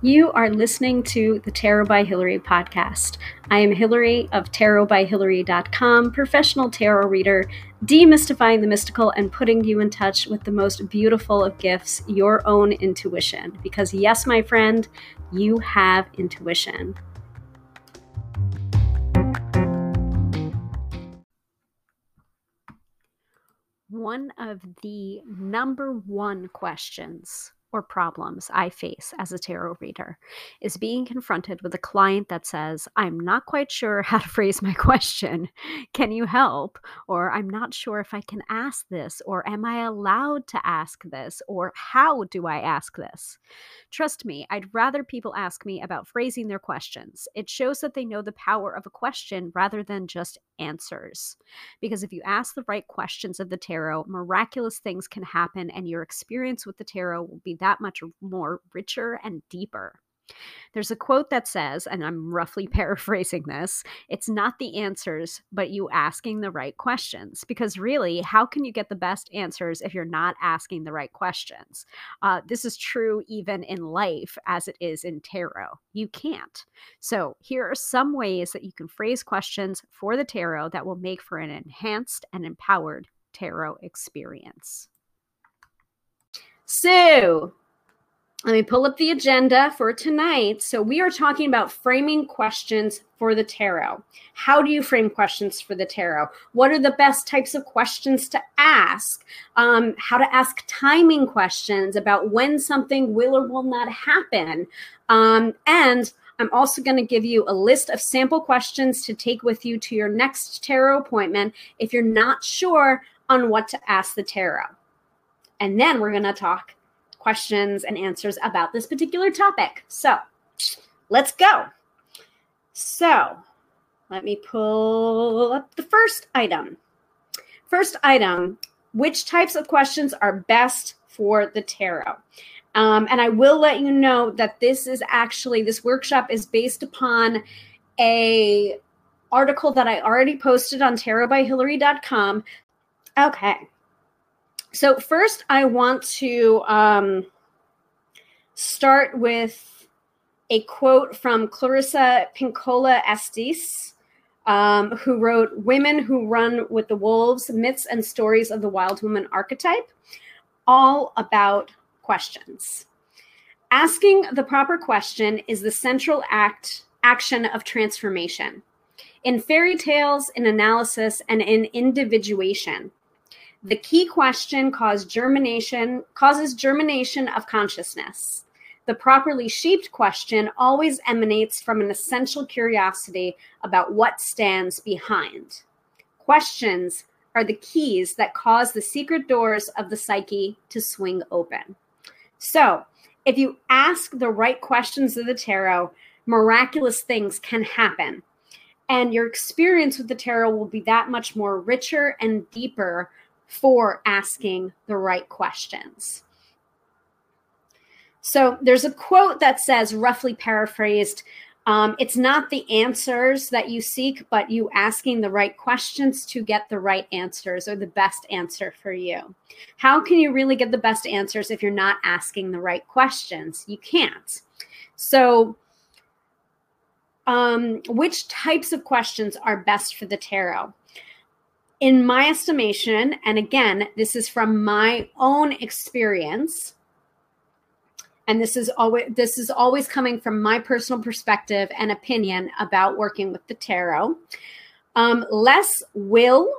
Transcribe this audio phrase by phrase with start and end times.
[0.00, 3.18] You are listening to the Tarot by Hillary podcast.
[3.50, 7.50] I am Hillary of tarotbyhillary.com, professional tarot reader,
[7.84, 12.46] demystifying the mystical and putting you in touch with the most beautiful of gifts, your
[12.46, 13.58] own intuition.
[13.60, 14.86] Because, yes, my friend,
[15.32, 16.94] you have intuition.
[23.88, 30.18] One of the number one questions or problems I face as a tarot reader
[30.60, 34.62] is being confronted with a client that says, I'm not quite sure how to phrase
[34.62, 35.48] my question.
[35.92, 36.78] Can you help?
[37.06, 41.02] Or I'm not sure if I can ask this, or am I allowed to ask
[41.04, 43.38] this, or how do I ask this?
[43.90, 47.28] Trust me, I'd rather people ask me about phrasing their questions.
[47.34, 51.36] It shows that they know the power of a question rather than just answers.
[51.80, 55.88] Because if you ask the right questions of the tarot, miraculous things can happen, and
[55.88, 60.00] your experience with the tarot will be that much more richer and deeper.
[60.72, 65.70] There's a quote that says, and I'm roughly paraphrasing this it's not the answers, but
[65.70, 67.44] you asking the right questions.
[67.44, 71.12] Because really, how can you get the best answers if you're not asking the right
[71.12, 71.86] questions?
[72.22, 75.78] Uh, this is true even in life as it is in tarot.
[75.92, 76.64] You can't.
[77.00, 80.96] So, here are some ways that you can phrase questions for the tarot that will
[80.96, 84.88] make for an enhanced and empowered tarot experience.
[86.70, 87.54] So,
[88.44, 90.60] let me pull up the agenda for tonight.
[90.62, 94.02] So, we are talking about framing questions for the tarot.
[94.34, 96.28] How do you frame questions for the tarot?
[96.52, 99.24] What are the best types of questions to ask?
[99.56, 104.66] Um, how to ask timing questions about when something will or will not happen.
[105.08, 109.42] Um, and I'm also going to give you a list of sample questions to take
[109.42, 114.14] with you to your next tarot appointment if you're not sure on what to ask
[114.14, 114.77] the tarot.
[115.60, 116.74] And then we're going to talk
[117.18, 119.84] questions and answers about this particular topic.
[119.88, 120.16] So
[121.08, 121.66] let's go.
[122.72, 123.36] So
[124.08, 126.76] let me pull up the first item.
[127.66, 128.58] First item
[128.94, 132.16] which types of questions are best for the tarot?
[132.74, 136.82] Um, and I will let you know that this is actually, this workshop is based
[136.82, 137.42] upon
[137.98, 138.78] a
[139.30, 142.44] article that I already posted on tarotbyhillary.com.
[143.18, 143.56] Okay.
[144.72, 147.26] So first, I want to um,
[148.54, 149.86] start with
[150.50, 153.94] a quote from Clarissa Pinkola Estes,
[154.46, 159.02] um, who wrote "Women Who Run with the Wolves: Myths and Stories of the Wild
[159.02, 159.90] Woman Archetype,"
[160.66, 161.70] all about
[162.02, 162.86] questions.
[163.70, 168.62] Asking the proper question is the central act action of transformation.
[169.24, 172.90] In fairy tales, in analysis, and in individuation,
[173.68, 178.44] the key question causes germination, causes germination of consciousness.
[178.86, 185.62] The properly shaped question always emanates from an essential curiosity about what stands behind.
[186.18, 191.76] Questions are the keys that cause the secret doors of the psyche to swing open.
[192.38, 192.86] So,
[193.26, 195.90] if you ask the right questions of the tarot,
[196.24, 198.22] miraculous things can happen.
[198.88, 203.10] And your experience with the tarot will be that much more richer and deeper
[203.48, 206.22] for asking the right questions.
[208.20, 211.22] So there's a quote that says, roughly paraphrased,
[211.66, 216.42] um, it's not the answers that you seek, but you asking the right questions to
[216.42, 219.34] get the right answers or the best answer for you.
[219.76, 223.64] How can you really get the best answers if you're not asking the right questions?
[223.66, 224.40] You can't.
[224.96, 225.56] So,
[227.26, 230.72] um, which types of questions are best for the tarot?
[231.80, 236.74] In my estimation, and again, this is from my own experience,
[238.26, 242.98] and this is always this is always coming from my personal perspective and opinion about
[242.98, 244.16] working with the tarot.
[244.96, 246.52] Um, less will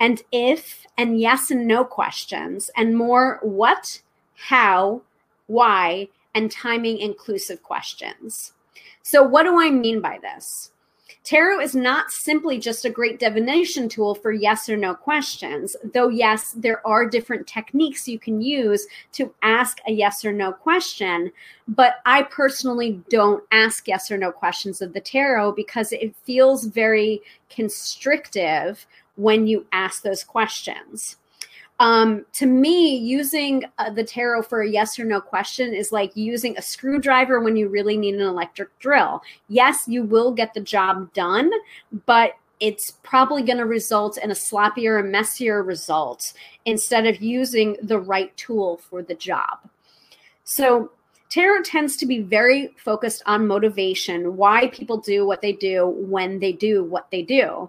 [0.00, 4.00] and if and yes and no questions, and more what,
[4.34, 5.02] how,
[5.46, 8.52] why, and timing inclusive questions.
[9.02, 10.72] So, what do I mean by this?
[11.24, 16.08] Tarot is not simply just a great divination tool for yes or no questions, though,
[16.08, 21.32] yes, there are different techniques you can use to ask a yes or no question.
[21.66, 26.66] But I personally don't ask yes or no questions of the tarot because it feels
[26.66, 28.86] very constrictive
[29.16, 31.16] when you ask those questions.
[31.80, 36.16] Um, to me, using uh, the tarot for a yes or no question is like
[36.16, 39.22] using a screwdriver when you really need an electric drill.
[39.48, 41.50] Yes, you will get the job done,
[42.06, 46.32] but it's probably going to result in a sloppier and messier result
[46.64, 49.58] instead of using the right tool for the job.
[50.44, 50.92] So,
[51.28, 56.38] tarot tends to be very focused on motivation, why people do what they do when
[56.38, 57.68] they do what they do.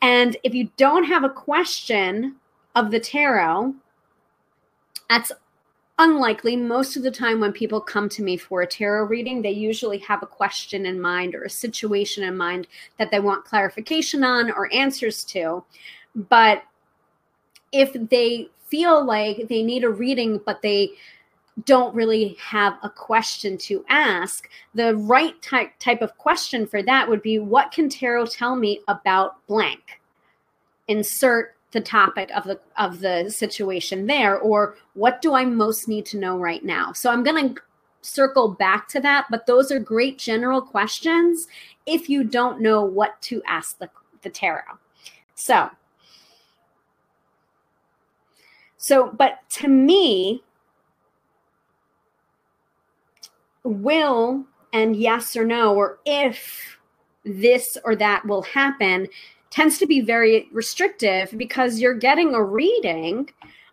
[0.00, 2.34] And if you don't have a question
[2.74, 3.74] of the tarot,
[5.08, 5.32] that's
[5.98, 6.56] unlikely.
[6.56, 9.98] Most of the time, when people come to me for a tarot reading, they usually
[9.98, 12.66] have a question in mind or a situation in mind
[12.98, 15.62] that they want clarification on or answers to.
[16.14, 16.62] But
[17.72, 20.92] if they feel like they need a reading, but they
[21.66, 27.08] don't really have a question to ask, the right type, type of question for that
[27.08, 30.00] would be What can tarot tell me about blank?
[30.88, 36.06] Insert the topic of the of the situation there or what do i most need
[36.06, 36.92] to know right now?
[36.92, 37.62] So i'm going to
[38.02, 41.46] circle back to that but those are great general questions
[41.86, 43.88] if you don't know what to ask the,
[44.22, 44.78] the tarot.
[45.34, 45.70] So
[48.76, 50.42] so but to me
[53.64, 56.78] will and yes or no or if
[57.24, 59.06] this or that will happen
[59.52, 63.30] tends to be very restrictive because you're getting a reading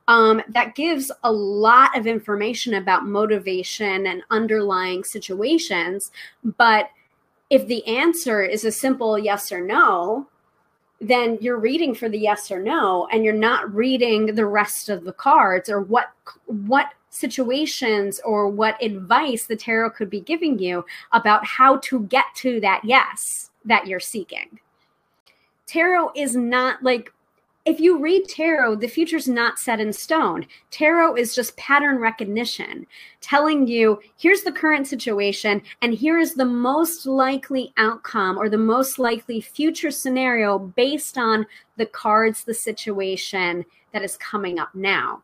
[0.09, 6.11] um, that gives a lot of information about motivation and underlying situations.
[6.43, 6.89] But
[7.49, 10.27] if the answer is a simple yes or no,
[10.99, 15.05] then you're reading for the yes or no and you're not reading the rest of
[15.05, 16.11] the cards or what
[16.45, 22.25] what situations or what advice the tarot could be giving you about how to get
[22.35, 24.59] to that yes that you're seeking
[25.69, 27.13] tarot is not like
[27.65, 30.47] if you read tarot, the future's not set in stone.
[30.71, 32.87] Tarot is just pattern recognition,
[33.21, 38.57] telling you here's the current situation and here is the most likely outcome or the
[38.57, 41.45] most likely future scenario based on
[41.77, 43.63] the cards, the situation
[43.93, 45.21] that is coming up now.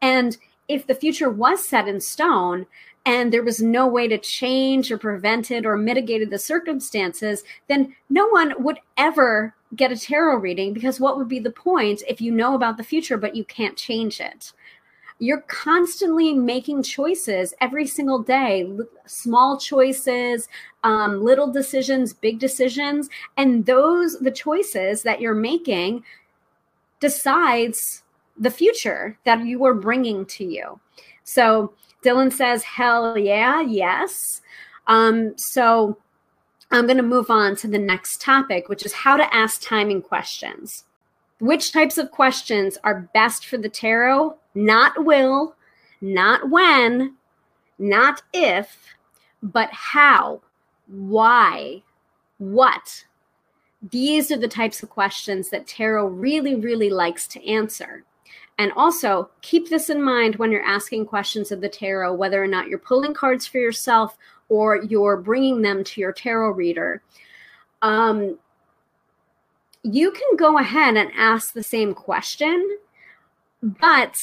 [0.00, 0.36] And
[0.68, 2.66] if the future was set in stone,
[3.06, 7.96] and there was no way to change or prevent it or mitigated the circumstances, then
[8.10, 12.20] no one would ever get a tarot reading because what would be the point if
[12.20, 14.52] you know about the future but you can't change it?
[15.20, 18.70] You're constantly making choices every single day,
[19.06, 20.48] small choices,
[20.84, 26.04] um, little decisions, big decisions, and those the choices that you're making
[27.00, 28.04] decides
[28.38, 30.78] the future that you are bringing to you.
[31.24, 31.72] So
[32.04, 34.40] Dylan says, hell yeah, yes.
[34.86, 35.98] Um, so
[36.70, 40.02] I'm going to move on to the next topic, which is how to ask timing
[40.02, 40.84] questions.
[41.40, 44.36] Which types of questions are best for the tarot?
[44.54, 45.54] Not will,
[46.00, 47.16] not when,
[47.78, 48.76] not if,
[49.42, 50.42] but how,
[50.88, 51.82] why,
[52.38, 53.04] what.
[53.90, 58.04] These are the types of questions that tarot really, really likes to answer.
[58.58, 62.48] And also keep this in mind when you're asking questions of the tarot, whether or
[62.48, 64.18] not you're pulling cards for yourself
[64.48, 67.02] or you're bringing them to your tarot reader.
[67.82, 68.38] Um,
[69.82, 72.78] you can go ahead and ask the same question,
[73.62, 74.16] but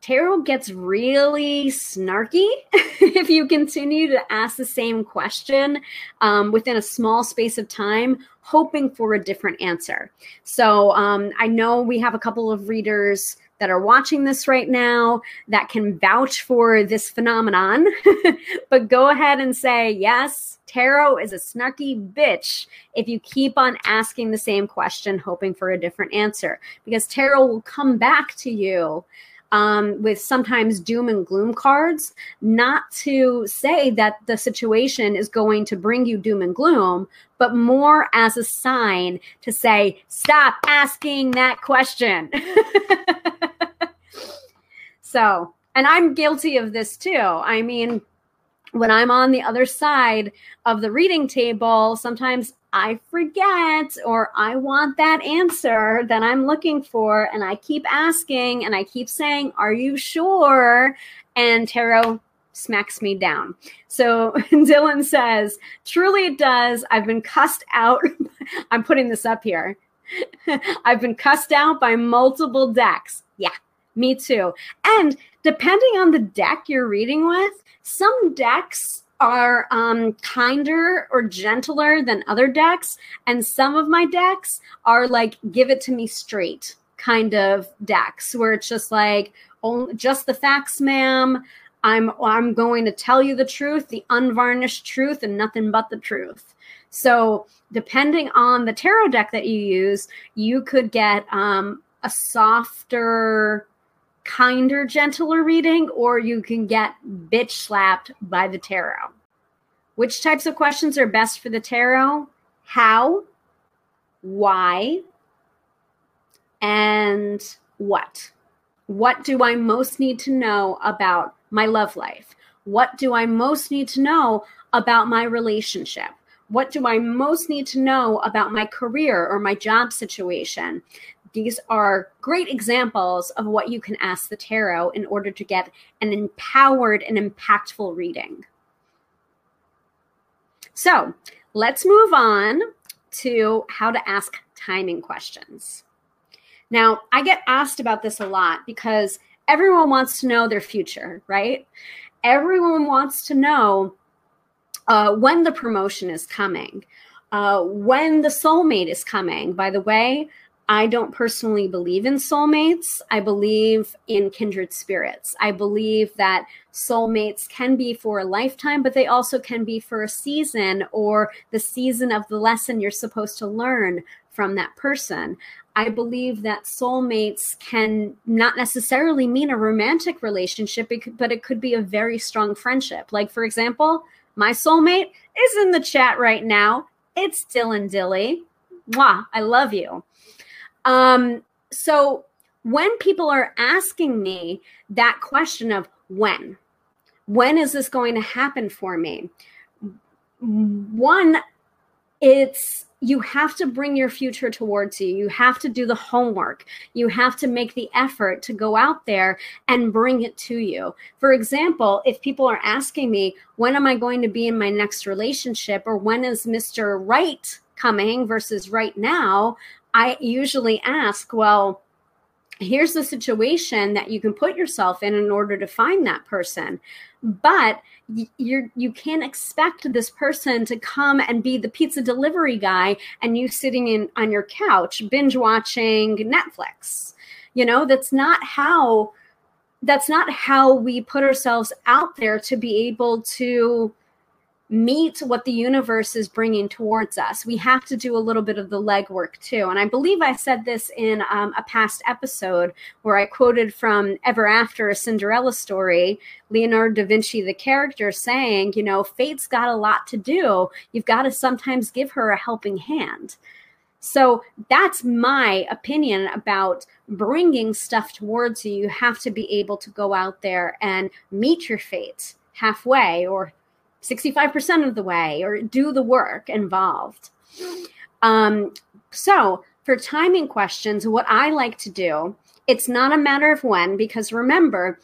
[0.00, 5.80] tarot gets really snarky if you continue to ask the same question
[6.20, 10.10] um, within a small space of time, hoping for a different answer.
[10.44, 14.68] So um, I know we have a couple of readers that are watching this right
[14.68, 17.86] now that can vouch for this phenomenon.
[18.70, 23.76] but go ahead and say, yes, tarot is a snarky bitch if you keep on
[23.84, 28.50] asking the same question, hoping for a different answer, because tarot will come back to
[28.50, 29.04] you.
[29.50, 35.64] Um, with sometimes doom and gloom cards, not to say that the situation is going
[35.64, 41.30] to bring you doom and gloom, but more as a sign to say, stop asking
[41.30, 42.30] that question.
[45.08, 47.16] So, and I'm guilty of this too.
[47.16, 48.02] I mean,
[48.72, 50.32] when I'm on the other side
[50.66, 56.82] of the reading table, sometimes I forget or I want that answer that I'm looking
[56.82, 57.28] for.
[57.32, 60.96] And I keep asking and I keep saying, Are you sure?
[61.36, 62.20] And tarot
[62.52, 63.54] smacks me down.
[63.86, 66.84] So Dylan says, Truly it does.
[66.90, 68.02] I've been cussed out.
[68.70, 69.76] I'm putting this up here.
[70.84, 73.22] I've been cussed out by multiple decks.
[73.36, 73.50] Yeah,
[73.94, 74.52] me too.
[74.84, 82.02] And depending on the deck you're reading with, some decks are um, kinder or gentler
[82.02, 82.98] than other decks.
[83.26, 88.34] And some of my decks are like, give it to me straight kind of decks
[88.34, 89.32] where it's just like,
[89.62, 91.42] oh, just the facts, ma'am.
[91.84, 95.96] I'm I'm going to tell you the truth, the unvarnished truth, and nothing but the
[95.96, 96.54] truth.
[96.90, 103.68] So, depending on the tarot deck that you use, you could get um, a softer
[104.28, 106.94] kinder, gentler reading, or you can get
[107.30, 109.10] bitch slapped by the tarot.
[109.96, 112.28] Which types of questions are best for the tarot?
[112.64, 113.24] How,
[114.20, 115.00] why,
[116.60, 117.42] and
[117.78, 118.30] what?
[118.86, 122.36] What do I most need to know about my love life?
[122.64, 124.44] What do I most need to know
[124.74, 126.10] about my relationship?
[126.48, 130.82] What do I most need to know about my career or my job situation?
[131.32, 135.70] These are great examples of what you can ask the tarot in order to get
[136.00, 138.44] an empowered and impactful reading.
[140.74, 141.12] So
[141.54, 142.60] let's move on
[143.10, 145.84] to how to ask timing questions.
[146.70, 149.18] Now, I get asked about this a lot because
[149.48, 151.66] everyone wants to know their future, right?
[152.22, 153.94] Everyone wants to know
[154.86, 156.84] uh, when the promotion is coming,
[157.32, 159.52] uh, when the soulmate is coming.
[159.52, 160.28] By the way,
[160.70, 163.00] I don't personally believe in soulmates.
[163.10, 165.34] I believe in kindred spirits.
[165.40, 170.02] I believe that soulmates can be for a lifetime, but they also can be for
[170.02, 175.38] a season or the season of the lesson you're supposed to learn from that person.
[175.74, 181.74] I believe that soulmates can not necessarily mean a romantic relationship, but it could be
[181.74, 183.10] a very strong friendship.
[183.10, 184.04] Like, for example,
[184.36, 186.88] my soulmate is in the chat right now.
[187.16, 188.42] It's Dylan Dilly.
[188.90, 190.02] Mwah, I love you.
[190.84, 192.24] Um, so
[192.62, 196.56] when people are asking me that question of when,
[197.26, 199.28] when is this going to happen for me?
[200.40, 201.36] One,
[202.20, 205.06] it's you have to bring your future towards you.
[205.06, 206.64] You have to do the homework.
[206.94, 210.94] You have to make the effort to go out there and bring it to you.
[211.18, 214.70] For example, if people are asking me, when am I going to be in my
[214.70, 217.00] next relationship or when is Mr.
[217.00, 219.56] Right coming versus right now,
[219.94, 221.82] I usually ask, well,
[222.60, 226.80] here's the situation that you can put yourself in in order to find that person.
[227.22, 227.80] But
[228.38, 233.36] you're you can't expect this person to come and be the pizza delivery guy and
[233.36, 237.14] you sitting in on your couch binge watching netflix.
[237.54, 239.12] You know that's not how
[239.82, 243.92] that's not how we put ourselves out there to be able to
[244.70, 247.46] meet what the universe is bringing towards us.
[247.46, 249.68] We have to do a little bit of the legwork too.
[249.70, 254.18] And I believe I said this in um, a past episode where I quoted from
[254.24, 256.20] Ever After, a Cinderella story,
[256.50, 260.68] Leonardo da Vinci, the character, saying, you know, fate's got a lot to do.
[260.92, 263.36] You've got to sometimes give her a helping hand.
[264.00, 268.72] So that's my opinion about bringing stuff towards you.
[268.72, 273.52] You have to be able to go out there and meet your fate halfway or
[274.08, 277.30] 65% of the way or do the work involved.
[278.22, 278.74] Um,
[279.10, 282.36] so, for timing questions, what I like to do,
[282.66, 284.98] it's not a matter of when, because remember,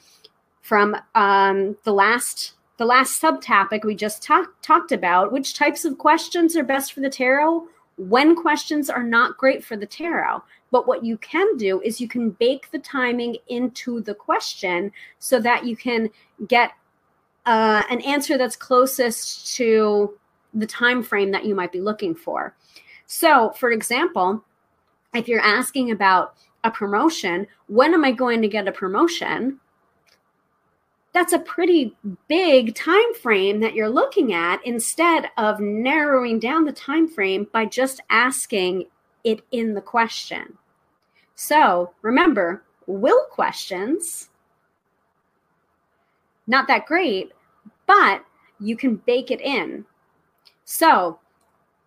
[0.60, 5.98] from um, the last the last subtopic we just talk, talked about, which types of
[5.98, 7.68] questions are best for the tarot?
[7.96, 10.42] When questions are not great for the tarot.
[10.72, 15.38] But what you can do is you can bake the timing into the question so
[15.38, 16.10] that you can
[16.48, 16.72] get
[17.46, 20.18] uh, an answer that's closest to
[20.54, 22.54] the time frame that you might be looking for.
[23.06, 24.42] So, for example,
[25.14, 26.34] if you're asking about
[26.64, 29.60] a promotion, when am I going to get a promotion?
[31.12, 31.96] That's a pretty
[32.28, 37.66] big time frame that you're looking at instead of narrowing down the time frame by
[37.66, 38.86] just asking
[39.22, 40.56] it in the question.
[41.36, 44.30] So, remember, will questions
[46.46, 47.32] not that great,
[47.86, 48.24] but
[48.60, 49.84] you can bake it in.
[50.64, 51.18] So,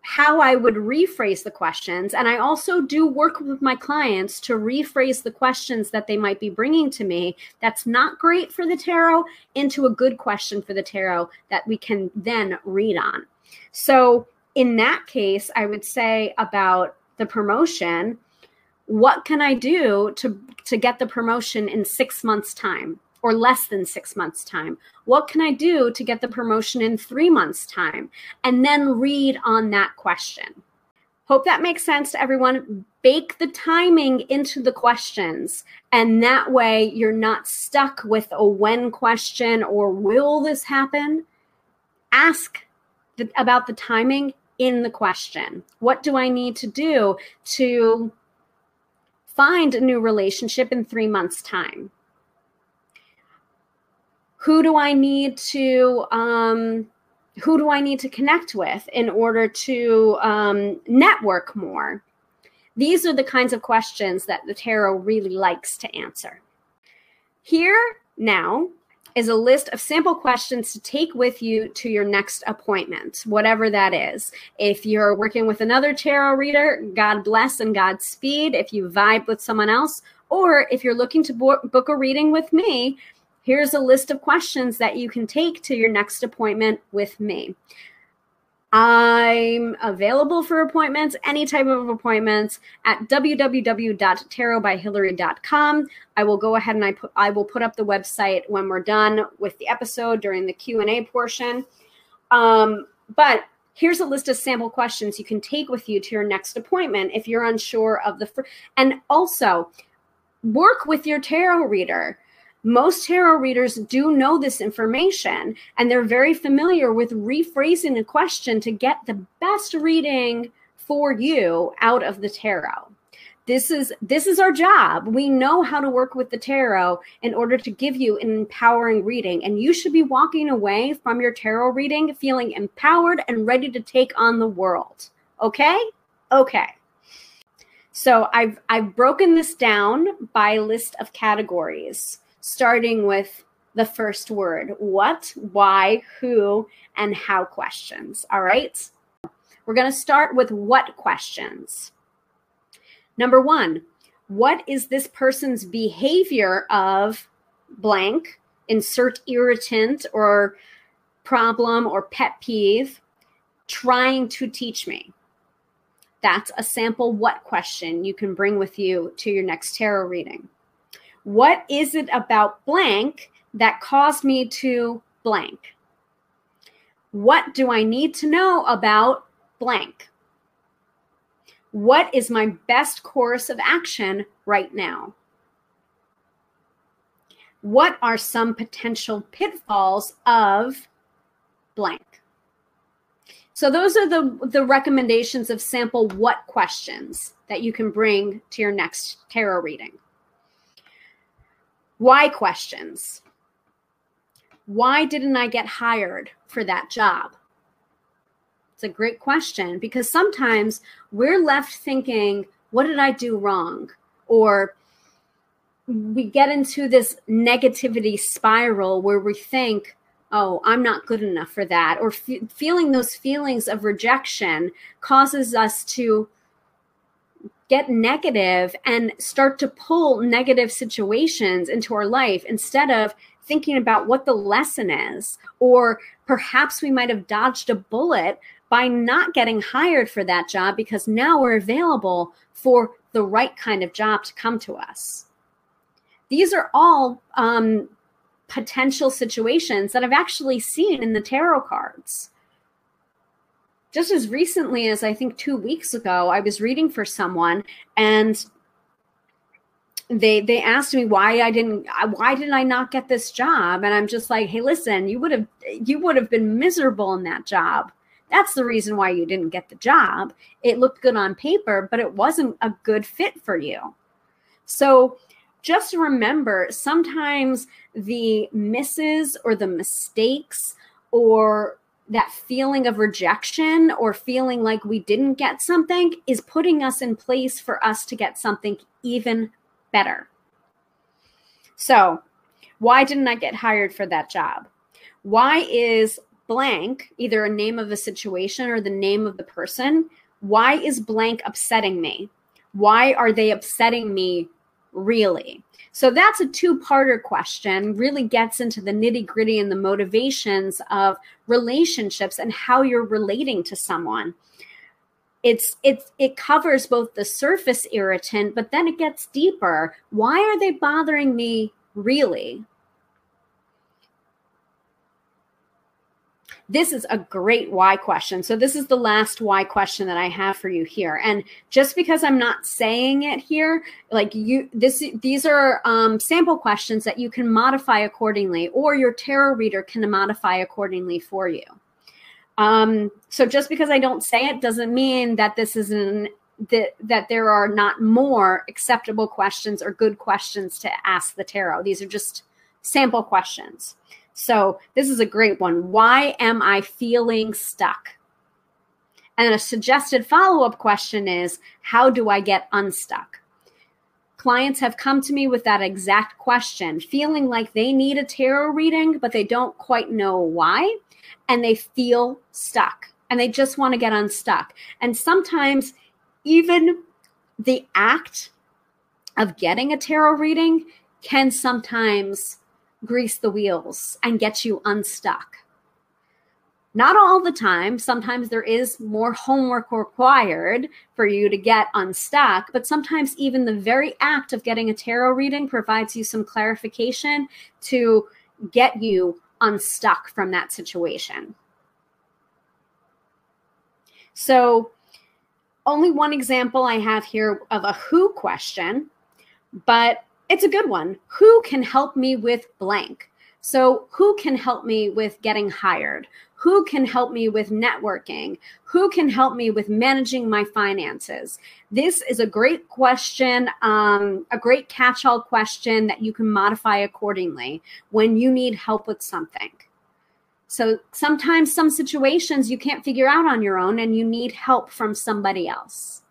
[0.02, 4.54] how I would rephrase the questions, and I also do work with my clients to
[4.54, 8.76] rephrase the questions that they might be bringing to me that's not great for the
[8.76, 9.24] tarot
[9.54, 13.26] into a good question for the tarot that we can then read on.
[13.72, 18.18] So, in that case, I would say about the promotion,
[18.86, 23.00] what can I do to to get the promotion in 6 months time?
[23.22, 24.78] Or less than six months' time?
[25.04, 28.10] What can I do to get the promotion in three months' time?
[28.44, 30.62] And then read on that question.
[31.28, 32.86] Hope that makes sense to everyone.
[33.02, 35.64] Bake the timing into the questions.
[35.92, 41.26] And that way you're not stuck with a when question or will this happen?
[42.12, 42.64] Ask
[43.18, 45.62] the, about the timing in the question.
[45.80, 48.10] What do I need to do to
[49.26, 51.90] find a new relationship in three months' time?
[54.38, 56.86] Who do I need to um,
[57.42, 62.02] who do I need to connect with in order to um, network more?
[62.76, 66.40] These are the kinds of questions that the tarot really likes to answer.
[67.42, 67.80] Here
[68.16, 68.68] now
[69.14, 73.68] is a list of sample questions to take with you to your next appointment, whatever
[73.70, 74.30] that is.
[74.58, 78.54] If you're working with another tarot reader, God bless and Godspeed.
[78.54, 82.52] If you vibe with someone else, or if you're looking to book a reading with
[82.52, 82.98] me,
[83.48, 87.54] here's a list of questions that you can take to your next appointment with me.
[88.74, 95.86] I'm available for appointments, any type of appointments at www.tarotbyhillary.com.
[96.18, 98.82] I will go ahead and I put I will put up the website when we're
[98.82, 101.64] done with the episode during the Q&A portion.
[102.30, 102.86] Um,
[103.16, 106.58] but here's a list of sample questions you can take with you to your next
[106.58, 108.42] appointment if you're unsure of the fr-
[108.76, 109.70] and also
[110.44, 112.18] work with your tarot reader
[112.64, 118.60] most tarot readers do know this information and they're very familiar with rephrasing a question
[118.60, 122.88] to get the best reading for you out of the tarot.
[123.46, 125.06] This is this is our job.
[125.06, 129.04] We know how to work with the tarot in order to give you an empowering
[129.04, 133.70] reading and you should be walking away from your tarot reading feeling empowered and ready
[133.70, 135.08] to take on the world.
[135.40, 135.80] Okay?
[136.30, 136.66] Okay.
[137.92, 142.18] So I've I've broken this down by list of categories
[142.48, 148.26] starting with the first word what, why, who, and how questions.
[148.30, 148.90] All right.
[149.66, 151.92] We're going to start with what questions.
[153.18, 153.82] Number one,
[154.28, 157.28] what is this person's behavior of
[157.78, 158.40] blank?
[158.68, 160.56] Insert irritant or
[161.24, 163.00] problem or pet peeve
[163.66, 165.12] trying to teach me.
[166.22, 170.48] That's a sample what question you can bring with you to your next tarot reading.
[171.28, 175.74] What is it about blank that caused me to blank?
[177.12, 179.26] What do I need to know about
[179.58, 180.08] blank?
[181.72, 185.12] What is my best course of action right now?
[187.60, 190.88] What are some potential pitfalls of
[191.74, 192.22] blank?
[193.52, 198.62] So those are the the recommendations of sample what questions that you can bring to
[198.62, 199.92] your next tarot reading.
[201.98, 203.22] Why questions?
[204.66, 207.32] Why didn't I get hired for that job?
[208.74, 213.90] It's a great question because sometimes we're left thinking, what did I do wrong?
[214.28, 214.76] Or
[215.88, 219.96] we get into this negativity spiral where we think,
[220.30, 221.98] oh, I'm not good enough for that.
[222.00, 226.28] Or feeling those feelings of rejection causes us to
[227.68, 234.06] get negative and start to pull negative situations into our life instead of thinking about
[234.06, 235.38] what the lesson is.
[235.60, 240.76] Or perhaps we might have dodged a bullet by not getting hired for that job
[240.76, 245.26] because now we're available for the right kind of job to come to us.
[246.28, 247.88] These are all um,
[248.48, 252.30] potential situations that I've actually seen in the tarot cards
[253.98, 257.64] just as recently as I think two weeks ago, I was reading for someone
[257.96, 258.46] and
[260.08, 263.82] they they asked me why I didn't why did I not get this job?
[263.82, 265.48] And I'm just like hey listen you would have
[265.84, 267.90] you would have been miserable in that job.
[268.30, 270.32] That's the reason why you didn't get the job.
[270.62, 273.96] It looked good on paper but it wasn't a good fit for you.
[274.64, 275.18] So
[275.60, 280.76] just remember sometimes the misses or the mistakes
[281.10, 281.78] or
[282.10, 287.16] that feeling of rejection or feeling like we didn't get something is putting us in
[287.16, 289.50] place for us to get something even
[289.92, 290.28] better.
[291.76, 292.22] So,
[292.78, 294.68] why didn't I get hired for that job?
[295.22, 300.08] Why is blank either a name of a situation or the name of the person?
[300.40, 302.30] Why is blank upsetting me?
[302.72, 304.48] Why are they upsetting me
[304.98, 305.62] really?
[305.92, 310.80] So that's a two parter question, really gets into the nitty gritty and the motivations
[310.90, 314.34] of relationships and how you're relating to someone.
[315.42, 319.96] It's it's it covers both the surface irritant, but then it gets deeper.
[320.10, 322.64] Why are they bothering me really?
[326.68, 328.42] This is a great why question.
[328.42, 331.20] So this is the last why question that I have for you here.
[331.22, 336.58] And just because I'm not saying it here, like you, this, these are um, sample
[336.58, 341.64] questions that you can modify accordingly, or your tarot reader can modify accordingly for you.
[342.58, 346.28] Um, so just because I don't say it doesn't mean that this is an
[346.70, 351.84] that that there are not more acceptable questions or good questions to ask the tarot.
[351.84, 352.42] These are just
[352.82, 353.94] sample questions.
[354.38, 355.90] So this is a great one.
[355.90, 358.10] Why am I feeling stuck?
[359.36, 363.40] And a suggested follow up question is How do I get unstuck?
[364.38, 368.70] clients have come to me with that exact question, feeling like they need a tarot
[368.70, 370.96] reading, but they don't quite know why.
[371.48, 374.72] And they feel stuck and they just want to get unstuck.
[375.02, 375.92] And sometimes,
[376.44, 377.02] even
[377.58, 378.50] the act
[379.36, 380.86] of getting a tarot reading
[381.20, 382.57] can sometimes
[383.04, 385.56] grease the wheels and get you unstuck.
[386.94, 387.98] Not all the time.
[387.98, 393.74] Sometimes there is more homework required for you to get unstuck, but sometimes even the
[393.74, 397.46] very act of getting a tarot reading provides you some clarification
[397.82, 398.26] to
[398.72, 401.54] get you unstuck from that situation.
[404.34, 404.92] So,
[405.84, 409.08] only one example I have here of a who question,
[409.86, 411.18] but it's a good one.
[411.38, 413.30] Who can help me with blank?
[413.60, 416.26] So, who can help me with getting hired?
[416.54, 418.58] Who can help me with networking?
[418.84, 421.58] Who can help me with managing my finances?
[421.90, 426.96] This is a great question, um, a great catch all question that you can modify
[426.98, 429.70] accordingly when you need help with something.
[430.66, 434.90] So sometimes some situations you can't figure out on your own and you need help
[434.90, 436.22] from somebody else.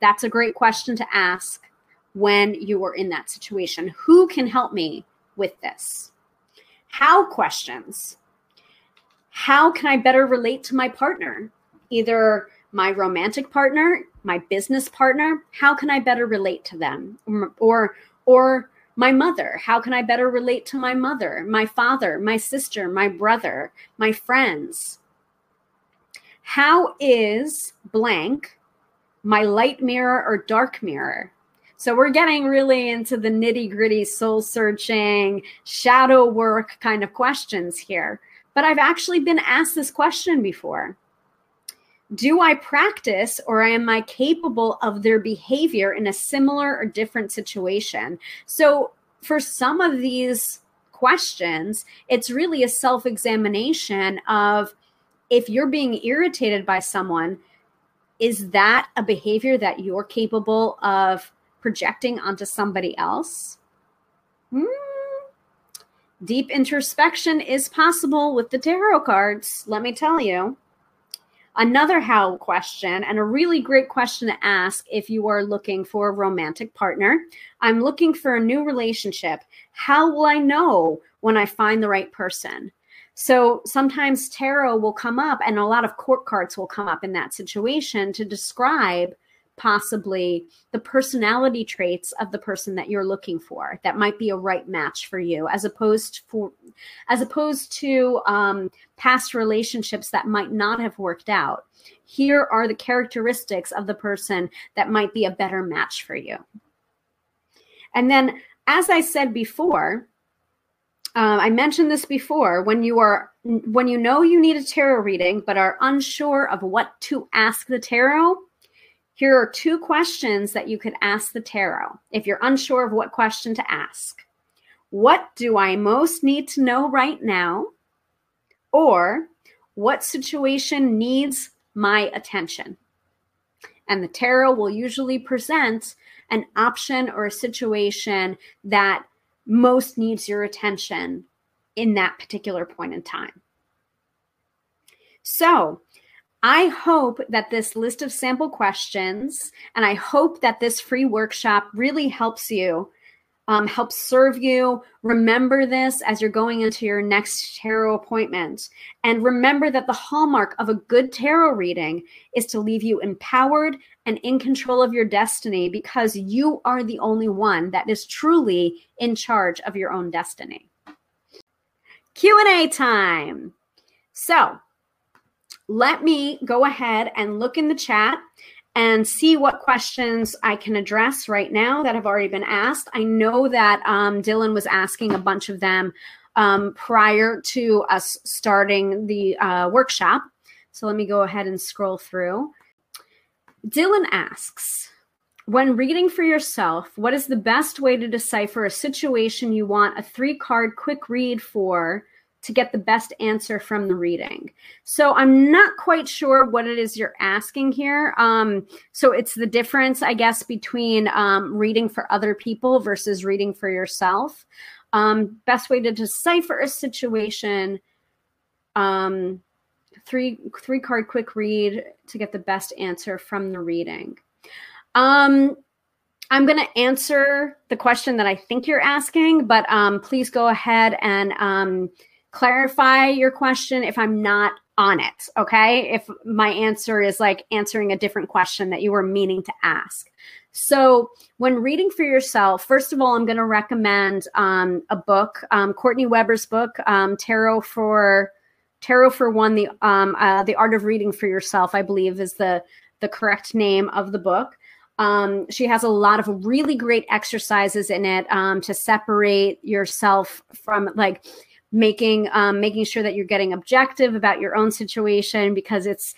[0.00, 1.62] That's a great question to ask
[2.16, 3.92] when you are in that situation.
[3.94, 5.04] Who can help me
[5.36, 6.12] with this?
[6.88, 8.16] How questions.
[9.28, 11.50] How can I better relate to my partner?
[11.90, 17.18] Either my romantic partner, my business partner, how can I better relate to them?
[17.58, 22.38] Or or my mother how can i better relate to my mother my father my
[22.38, 25.00] sister my brother my friends
[26.42, 28.58] how is blank
[29.22, 31.30] my light mirror or dark mirror
[31.76, 37.78] so we're getting really into the nitty gritty soul searching shadow work kind of questions
[37.78, 38.20] here
[38.54, 40.96] but i've actually been asked this question before
[42.14, 47.32] do I practice or am I capable of their behavior in a similar or different
[47.32, 48.18] situation?
[48.46, 50.60] So, for some of these
[50.92, 54.72] questions, it's really a self examination of
[55.30, 57.38] if you're being irritated by someone,
[58.20, 61.32] is that a behavior that you're capable of
[61.66, 63.58] projecting onto somebody else?
[64.52, 64.66] Hmm.
[66.24, 70.56] Deep introspection is possible with the tarot cards, let me tell you.
[71.56, 76.06] Another how question, and a really great question to ask if you are looking for
[76.06, 77.18] a romantic partner.
[77.60, 79.40] I'm looking for a new relationship.
[79.72, 82.70] How will I know when I find the right person?
[83.14, 87.02] So sometimes tarot will come up, and a lot of court cards will come up
[87.02, 89.16] in that situation to describe
[89.56, 94.36] possibly the personality traits of the person that you're looking for that might be a
[94.36, 96.52] right match for you as opposed for
[97.08, 101.64] as opposed to um, past relationships that might not have worked out
[102.04, 106.36] here are the characteristics of the person that might be a better match for you
[107.94, 110.06] and then as i said before
[111.16, 112.62] uh, I mentioned this before.
[112.62, 116.62] When you are when you know you need a tarot reading but are unsure of
[116.62, 118.36] what to ask the tarot,
[119.16, 123.12] here are two questions that you could ask the tarot if you're unsure of what
[123.12, 124.22] question to ask.
[124.90, 127.68] What do I most need to know right now?
[128.72, 129.28] Or
[129.74, 132.76] what situation needs my attention?
[133.88, 135.94] And the tarot will usually present
[136.30, 139.06] an option or a situation that
[139.46, 141.24] most needs your attention
[141.74, 143.40] in that particular point in time.
[145.22, 145.80] So,
[146.48, 151.66] I hope that this list of sample questions and I hope that this free workshop
[151.74, 152.88] really helps you,
[153.48, 154.80] um, helps serve you.
[155.02, 158.68] Remember this as you're going into your next tarot appointment.
[159.02, 162.04] And remember that the hallmark of a good tarot reading
[162.36, 167.00] is to leave you empowered and in control of your destiny because you are the
[167.00, 170.70] only one that is truly in charge of your own destiny.
[172.14, 173.52] Q&A time.
[174.12, 174.60] So,
[175.68, 178.18] let me go ahead and look in the chat
[178.74, 182.88] and see what questions I can address right now that have already been asked.
[182.92, 185.92] I know that um, Dylan was asking a bunch of them
[186.36, 190.22] um, prior to us starting the uh, workshop.
[190.72, 192.52] So let me go ahead and scroll through.
[193.66, 194.90] Dylan asks,
[195.46, 199.98] when reading for yourself, what is the best way to decipher a situation you want
[199.98, 202.04] a three card quick read for
[202.46, 204.50] to get the best answer from the reading.
[204.84, 208.14] So I'm not quite sure what it is you're asking here.
[208.18, 213.52] Um, so it's the difference, I guess, between um, reading for other people versus reading
[213.52, 214.46] for yourself.
[214.92, 217.80] Um, best way to decipher a situation.
[218.76, 219.42] Um,
[220.06, 224.16] three three card quick read to get the best answer from the reading.
[224.94, 225.56] Um,
[226.30, 230.48] I'm going to answer the question that I think you're asking, but um, please go
[230.48, 231.90] ahead and um,
[232.36, 235.28] clarify your question if I'm not on it.
[235.38, 235.90] Okay.
[235.90, 240.10] If my answer is like answering a different question that you were meaning to ask.
[240.52, 245.44] So, when reading for yourself, first of all, I'm going to recommend um, a book,
[245.50, 248.32] um, Courtney Weber's book, um, Tarot for
[248.82, 251.74] Tarot for One, the um, uh, the Art of Reading for Yourself.
[251.74, 252.62] I believe is the
[253.00, 254.58] the correct name of the book.
[254.98, 260.42] Um, she has a lot of really great exercises in it um, to separate yourself
[260.54, 261.24] from like
[261.76, 266.14] making um, making sure that you're getting objective about your own situation because it's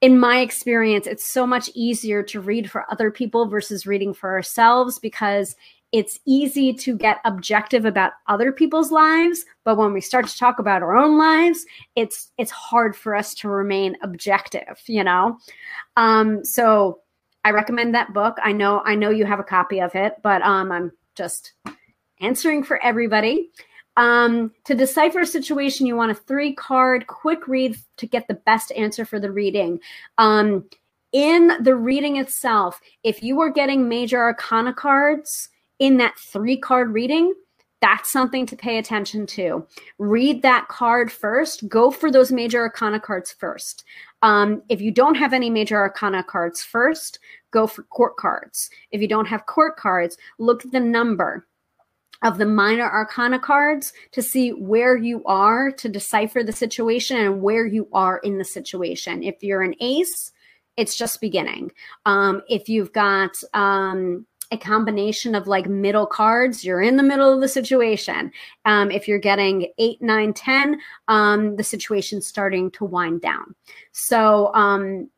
[0.00, 4.30] in my experience, it's so much easier to read for other people versus reading for
[4.30, 5.56] ourselves because
[5.90, 10.58] it's easy to get objective about other people's lives but when we start to talk
[10.58, 11.64] about our own lives
[11.96, 15.38] it's it's hard for us to remain objective you know?
[15.96, 17.00] Um so
[17.42, 18.36] i recommend that book.
[18.42, 21.54] I know i know you have a copy of it but um i'm just
[22.20, 23.48] answering for everybody
[23.98, 28.34] um, to decipher a situation, you want a three card quick read to get the
[28.34, 29.80] best answer for the reading.
[30.18, 30.64] Um,
[31.12, 35.48] in the reading itself, if you are getting major arcana cards
[35.80, 37.34] in that three card reading,
[37.80, 39.66] that's something to pay attention to.
[39.98, 41.68] Read that card first.
[41.68, 43.82] Go for those major arcana cards first.
[44.22, 47.18] Um, if you don't have any major arcana cards first,
[47.50, 48.70] go for court cards.
[48.92, 51.48] If you don't have court cards, look at the number
[52.22, 57.42] of the minor arcana cards to see where you are to decipher the situation and
[57.42, 59.22] where you are in the situation.
[59.22, 60.32] If you're an ace,
[60.76, 61.72] it's just beginning.
[62.06, 67.32] Um, if you've got um, a combination of like middle cards, you're in the middle
[67.32, 68.32] of the situation.
[68.64, 73.54] Um, if you're getting eight, nine, 10, um, the situation's starting to wind down.
[73.92, 75.10] So, um,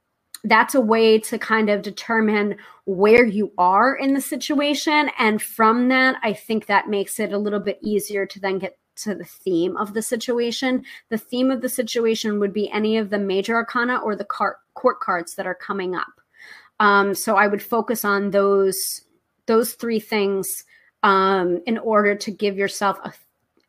[0.45, 5.11] that's a way to kind of determine where you are in the situation.
[5.19, 8.79] And from that, I think that makes it a little bit easier to then get
[8.97, 10.85] to the theme of the situation.
[11.09, 15.01] The theme of the situation would be any of the major arcana or the court
[15.01, 16.21] cards that are coming up.
[16.81, 19.03] Um, so I would focus on those
[19.47, 20.65] those three things
[21.03, 23.13] um, in order to give yourself a,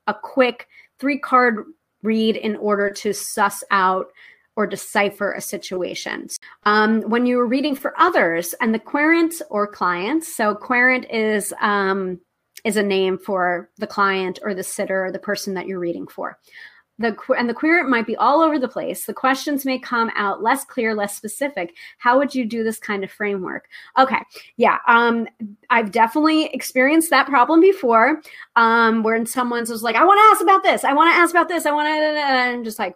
[0.07, 0.67] a quick
[0.99, 1.65] three card
[2.03, 4.07] read in order to suss out
[4.55, 6.27] or decipher a situation.
[6.63, 12.19] Um, when you're reading for others and the querent or clients, so querent is um,
[12.63, 16.07] is a name for the client or the sitter or the person that you're reading
[16.07, 16.37] for.
[16.99, 19.05] The, and the querent might be all over the place.
[19.05, 21.73] The questions may come out less clear, less specific.
[21.97, 23.67] How would you do this kind of framework?
[23.97, 24.19] Okay,
[24.57, 25.27] yeah, um,
[25.71, 28.21] I've definitely experienced that problem before,
[28.55, 30.83] um, where someone's was like, "I want to ask about this.
[30.83, 31.65] I want to ask about this.
[31.65, 32.95] I want to," and I'm just like,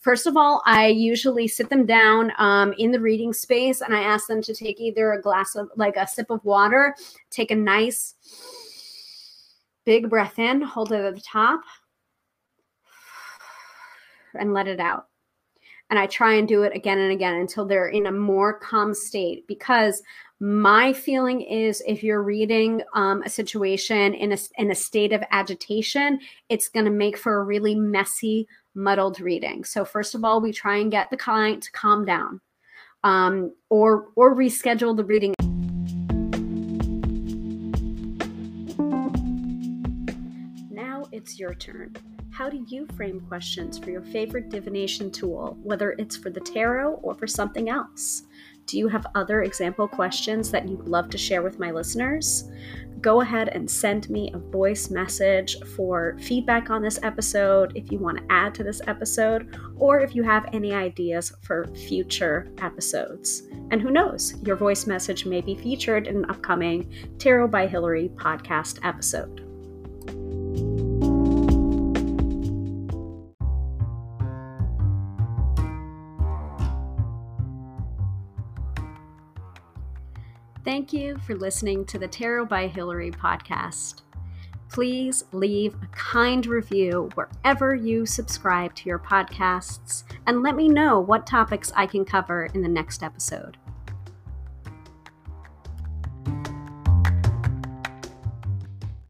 [0.00, 4.02] First of all, I usually sit them down um, in the reading space and I
[4.02, 6.96] ask them to take either a glass of, like a sip of water,
[7.28, 8.14] take a nice
[9.84, 11.60] big breath in, hold it at the top,
[14.38, 15.08] and let it out.
[15.90, 18.94] And I try and do it again and again until they're in a more calm
[18.94, 20.02] state because
[20.42, 25.22] my feeling is if you're reading um, a situation in a, in a state of
[25.30, 29.64] agitation, it's going to make for a really messy, muddled reading.
[29.64, 32.40] So first of all, we try and get the client to calm down,
[33.04, 35.34] um, or or reschedule the reading.
[40.70, 41.96] Now it's your turn.
[42.32, 46.94] How do you frame questions for your favorite divination tool, whether it's for the tarot
[47.02, 48.22] or for something else?
[48.70, 52.48] Do you have other example questions that you'd love to share with my listeners?
[53.00, 57.98] Go ahead and send me a voice message for feedback on this episode if you
[57.98, 63.48] want to add to this episode, or if you have any ideas for future episodes.
[63.72, 68.08] And who knows, your voice message may be featured in an upcoming Tarot by Hillary
[68.14, 69.49] podcast episode.
[80.90, 84.02] Thank you for listening to the Tarot by Hillary podcast.
[84.68, 90.98] Please leave a kind review wherever you subscribe to your podcasts and let me know
[90.98, 93.56] what topics I can cover in the next episode.